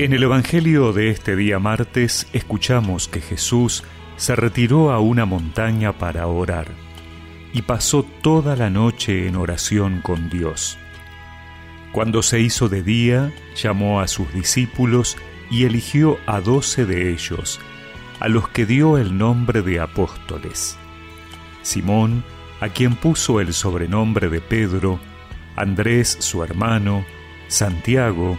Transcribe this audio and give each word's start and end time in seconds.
En 0.00 0.14
el 0.14 0.22
Evangelio 0.22 0.94
de 0.94 1.10
este 1.10 1.36
día 1.36 1.58
martes 1.58 2.26
escuchamos 2.32 3.06
que 3.06 3.20
Jesús 3.20 3.84
se 4.16 4.34
retiró 4.34 4.92
a 4.92 4.98
una 4.98 5.26
montaña 5.26 5.92
para 5.98 6.26
orar 6.26 6.68
y 7.52 7.60
pasó 7.60 8.02
toda 8.22 8.56
la 8.56 8.70
noche 8.70 9.28
en 9.28 9.36
oración 9.36 10.00
con 10.00 10.30
Dios. 10.30 10.78
Cuando 11.92 12.22
se 12.22 12.40
hizo 12.40 12.70
de 12.70 12.82
día, 12.82 13.30
llamó 13.54 14.00
a 14.00 14.08
sus 14.08 14.32
discípulos 14.32 15.18
y 15.50 15.64
eligió 15.64 16.16
a 16.24 16.40
doce 16.40 16.86
de 16.86 17.10
ellos, 17.12 17.60
a 18.20 18.28
los 18.28 18.48
que 18.48 18.64
dio 18.64 18.96
el 18.96 19.18
nombre 19.18 19.60
de 19.60 19.80
apóstoles. 19.80 20.78
Simón, 21.60 22.24
a 22.62 22.70
quien 22.70 22.96
puso 22.96 23.38
el 23.38 23.52
sobrenombre 23.52 24.30
de 24.30 24.40
Pedro, 24.40 24.98
Andrés 25.56 26.16
su 26.20 26.42
hermano, 26.42 27.04
Santiago, 27.48 28.38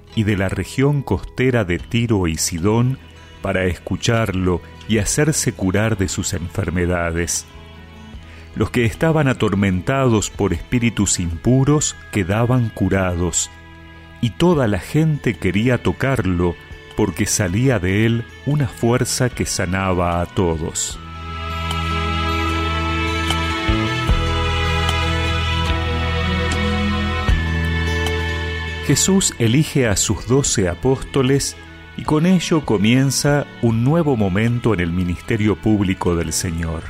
y 0.15 0.23
de 0.23 0.37
la 0.37 0.49
región 0.49 1.01
costera 1.01 1.63
de 1.63 1.79
Tiro 1.79 2.27
y 2.27 2.37
Sidón 2.37 2.97
para 3.41 3.65
escucharlo 3.65 4.61
y 4.87 4.99
hacerse 4.99 5.53
curar 5.53 5.97
de 5.97 6.07
sus 6.07 6.33
enfermedades. 6.33 7.45
Los 8.55 8.69
que 8.69 8.85
estaban 8.85 9.27
atormentados 9.27 10.29
por 10.29 10.53
espíritus 10.53 11.19
impuros 11.19 11.95
quedaban 12.11 12.69
curados, 12.69 13.49
y 14.19 14.31
toda 14.31 14.67
la 14.67 14.79
gente 14.79 15.35
quería 15.35 15.81
tocarlo 15.81 16.55
porque 16.95 17.25
salía 17.25 17.79
de 17.79 18.05
él 18.05 18.25
una 18.45 18.67
fuerza 18.67 19.29
que 19.29 19.45
sanaba 19.45 20.21
a 20.21 20.25
todos. 20.25 20.99
Jesús 28.91 29.33
elige 29.39 29.87
a 29.87 29.95
sus 29.95 30.27
doce 30.27 30.67
apóstoles 30.67 31.55
y 31.95 32.03
con 32.03 32.25
ello 32.25 32.65
comienza 32.65 33.45
un 33.61 33.85
nuevo 33.85 34.17
momento 34.17 34.73
en 34.73 34.81
el 34.81 34.91
ministerio 34.91 35.55
público 35.55 36.17
del 36.17 36.33
Señor. 36.33 36.83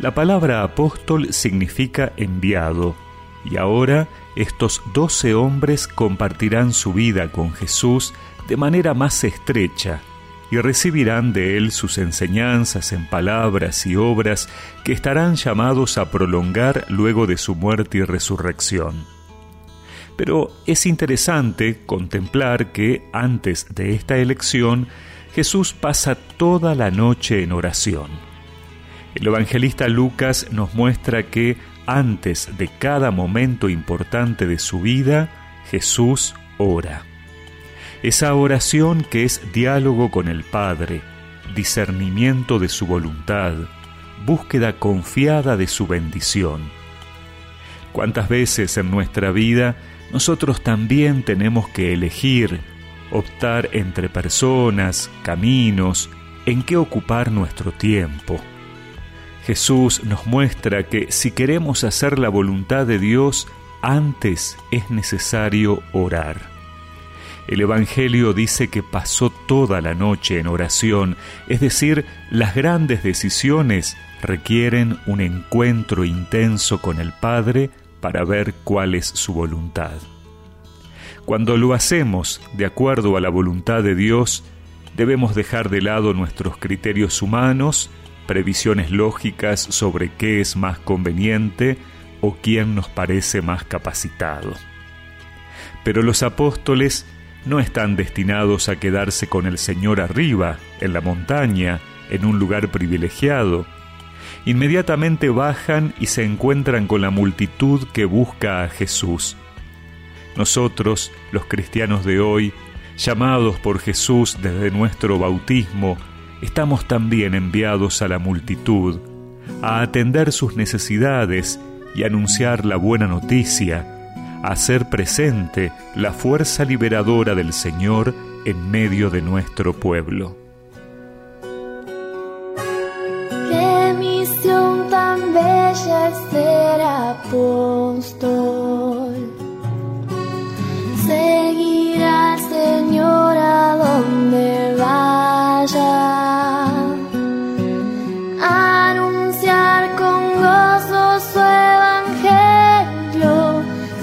La 0.00 0.14
palabra 0.14 0.62
apóstol 0.62 1.34
significa 1.34 2.14
enviado, 2.16 2.96
y 3.44 3.58
ahora 3.58 4.08
estos 4.34 4.80
doce 4.94 5.34
hombres 5.34 5.88
compartirán 5.88 6.72
su 6.72 6.94
vida 6.94 7.30
con 7.32 7.52
Jesús 7.52 8.14
de 8.48 8.56
manera 8.56 8.94
más 8.94 9.24
estrecha 9.24 10.00
y 10.50 10.56
recibirán 10.56 11.34
de 11.34 11.58
él 11.58 11.70
sus 11.70 11.98
enseñanzas 11.98 12.94
en 12.94 13.06
palabras 13.10 13.84
y 13.84 13.94
obras 13.94 14.48
que 14.84 14.92
estarán 14.92 15.36
llamados 15.36 15.98
a 15.98 16.10
prolongar 16.10 16.86
luego 16.88 17.26
de 17.26 17.36
su 17.36 17.54
muerte 17.54 17.98
y 17.98 18.04
resurrección. 18.04 19.17
Pero 20.18 20.50
es 20.66 20.84
interesante 20.84 21.78
contemplar 21.86 22.72
que 22.72 23.08
antes 23.12 23.72
de 23.72 23.94
esta 23.94 24.16
elección 24.16 24.88
Jesús 25.32 25.72
pasa 25.72 26.16
toda 26.16 26.74
la 26.74 26.90
noche 26.90 27.44
en 27.44 27.52
oración. 27.52 28.10
El 29.14 29.28
evangelista 29.28 29.86
Lucas 29.86 30.48
nos 30.50 30.74
muestra 30.74 31.30
que 31.30 31.56
antes 31.86 32.58
de 32.58 32.66
cada 32.66 33.12
momento 33.12 33.68
importante 33.68 34.48
de 34.48 34.58
su 34.58 34.80
vida, 34.80 35.60
Jesús 35.70 36.34
ora. 36.58 37.02
Esa 38.02 38.34
oración 38.34 39.06
que 39.08 39.22
es 39.22 39.40
diálogo 39.52 40.10
con 40.10 40.26
el 40.26 40.42
Padre, 40.42 41.00
discernimiento 41.54 42.58
de 42.58 42.68
su 42.68 42.88
voluntad, 42.88 43.54
búsqueda 44.26 44.80
confiada 44.80 45.56
de 45.56 45.68
su 45.68 45.86
bendición. 45.86 46.62
¿Cuántas 47.92 48.28
veces 48.28 48.76
en 48.78 48.90
nuestra 48.90 49.30
vida 49.30 49.76
nosotros 50.12 50.62
también 50.62 51.22
tenemos 51.22 51.68
que 51.68 51.92
elegir, 51.92 52.60
optar 53.10 53.68
entre 53.72 54.08
personas, 54.08 55.10
caminos, 55.22 56.10
en 56.46 56.62
qué 56.62 56.76
ocupar 56.76 57.30
nuestro 57.30 57.72
tiempo. 57.72 58.40
Jesús 59.46 60.04
nos 60.04 60.26
muestra 60.26 60.84
que 60.84 61.10
si 61.10 61.30
queremos 61.30 61.84
hacer 61.84 62.18
la 62.18 62.28
voluntad 62.28 62.86
de 62.86 62.98
Dios, 62.98 63.46
antes 63.82 64.56
es 64.70 64.90
necesario 64.90 65.82
orar. 65.92 66.58
El 67.46 67.62
Evangelio 67.62 68.34
dice 68.34 68.68
que 68.68 68.82
pasó 68.82 69.30
toda 69.30 69.80
la 69.80 69.94
noche 69.94 70.38
en 70.38 70.48
oración, 70.48 71.16
es 71.48 71.60
decir, 71.60 72.04
las 72.30 72.54
grandes 72.54 73.02
decisiones 73.02 73.96
requieren 74.20 74.98
un 75.06 75.22
encuentro 75.22 76.04
intenso 76.04 76.82
con 76.82 77.00
el 77.00 77.12
Padre 77.12 77.70
para 78.00 78.24
ver 78.24 78.54
cuál 78.64 78.94
es 78.94 79.06
su 79.06 79.32
voluntad. 79.34 79.98
Cuando 81.24 81.56
lo 81.56 81.74
hacemos 81.74 82.40
de 82.54 82.64
acuerdo 82.64 83.16
a 83.16 83.20
la 83.20 83.28
voluntad 83.28 83.82
de 83.82 83.94
Dios, 83.94 84.44
debemos 84.96 85.34
dejar 85.34 85.68
de 85.68 85.82
lado 85.82 86.14
nuestros 86.14 86.56
criterios 86.56 87.20
humanos, 87.22 87.90
previsiones 88.26 88.90
lógicas 88.90 89.60
sobre 89.60 90.10
qué 90.12 90.40
es 90.40 90.56
más 90.56 90.78
conveniente 90.78 91.78
o 92.20 92.36
quién 92.40 92.74
nos 92.74 92.88
parece 92.88 93.42
más 93.42 93.64
capacitado. 93.64 94.54
Pero 95.84 96.02
los 96.02 96.22
apóstoles 96.22 97.06
no 97.44 97.60
están 97.60 97.96
destinados 97.96 98.68
a 98.68 98.76
quedarse 98.76 99.28
con 99.28 99.46
el 99.46 99.58
Señor 99.58 100.00
arriba, 100.00 100.58
en 100.80 100.92
la 100.92 101.00
montaña, 101.00 101.80
en 102.10 102.24
un 102.24 102.38
lugar 102.38 102.68
privilegiado, 102.68 103.66
inmediatamente 104.48 105.28
bajan 105.28 105.92
y 106.00 106.06
se 106.06 106.24
encuentran 106.24 106.86
con 106.86 107.02
la 107.02 107.10
multitud 107.10 107.86
que 107.92 108.06
busca 108.06 108.64
a 108.64 108.70
Jesús. 108.70 109.36
Nosotros, 110.36 111.12
los 111.32 111.44
cristianos 111.44 112.02
de 112.06 112.20
hoy, 112.20 112.54
llamados 112.96 113.58
por 113.58 113.78
Jesús 113.78 114.38
desde 114.40 114.70
nuestro 114.70 115.18
bautismo, 115.18 115.98
estamos 116.40 116.88
también 116.88 117.34
enviados 117.34 118.00
a 118.00 118.08
la 118.08 118.18
multitud, 118.18 118.98
a 119.60 119.82
atender 119.82 120.32
sus 120.32 120.56
necesidades 120.56 121.60
y 121.94 122.04
anunciar 122.04 122.64
la 122.64 122.76
buena 122.76 123.06
noticia, 123.06 123.86
a 124.42 124.52
hacer 124.52 124.88
presente 124.88 125.72
la 125.94 126.14
fuerza 126.14 126.64
liberadora 126.64 127.34
del 127.34 127.52
Señor 127.52 128.14
en 128.46 128.70
medio 128.70 129.10
de 129.10 129.20
nuestro 129.20 129.74
pueblo. 129.74 130.47
Ser 136.30 136.80
apóstol. 136.80 138.28
Seguir 141.06 142.02
al 142.02 142.38
Señor 142.38 143.36
a 143.36 143.76
donde 143.76 144.76
vaya. 144.78 146.66
Anunciar 148.90 149.96
con 149.96 150.34
gozo 150.42 151.20
su 151.32 151.38
evangelio. 151.74 153.36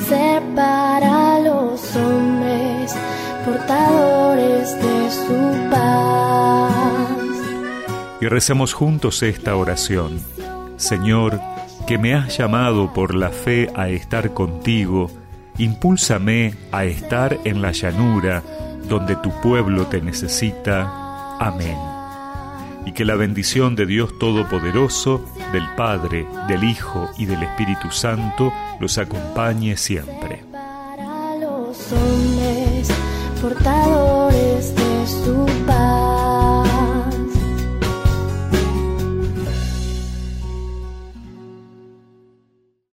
Ser 0.07 0.41
para 0.55 1.39
los 1.39 1.95
hombres 1.95 2.95
portadores 3.45 4.75
de 4.81 5.11
su 5.11 5.39
paz. 5.69 7.35
Y 8.21 8.27
recemos 8.27 8.73
juntos 8.73 9.21
esta 9.21 9.55
oración. 9.55 10.19
Señor, 10.77 11.39
que 11.85 11.97
me 11.97 12.15
has 12.15 12.37
llamado 12.37 12.93
por 12.93 13.13
la 13.13 13.29
fe 13.29 13.69
a 13.75 13.89
estar 13.89 14.33
contigo, 14.33 15.11
impúlsame 15.57 16.55
a 16.71 16.85
estar 16.85 17.37
en 17.43 17.61
la 17.61 17.71
llanura 17.71 18.43
donde 18.87 19.15
tu 19.15 19.31
pueblo 19.41 19.85
te 19.87 20.01
necesita. 20.01 21.37
Amén. 21.39 21.77
Y 22.85 22.91
que 22.91 23.05
la 23.05 23.15
bendición 23.15 23.75
de 23.75 23.85
Dios 23.85 24.17
Todopoderoso, 24.19 25.25
del 25.51 25.67
Padre, 25.75 26.27
del 26.47 26.63
Hijo 26.63 27.09
y 27.17 27.25
del 27.25 27.43
Espíritu 27.43 27.91
Santo 27.91 28.51
los 28.79 28.97
acompañe 28.97 29.77
siempre. 29.77 30.43
Para 30.51 31.35
los 31.35 31.91
hombres. 31.91 32.91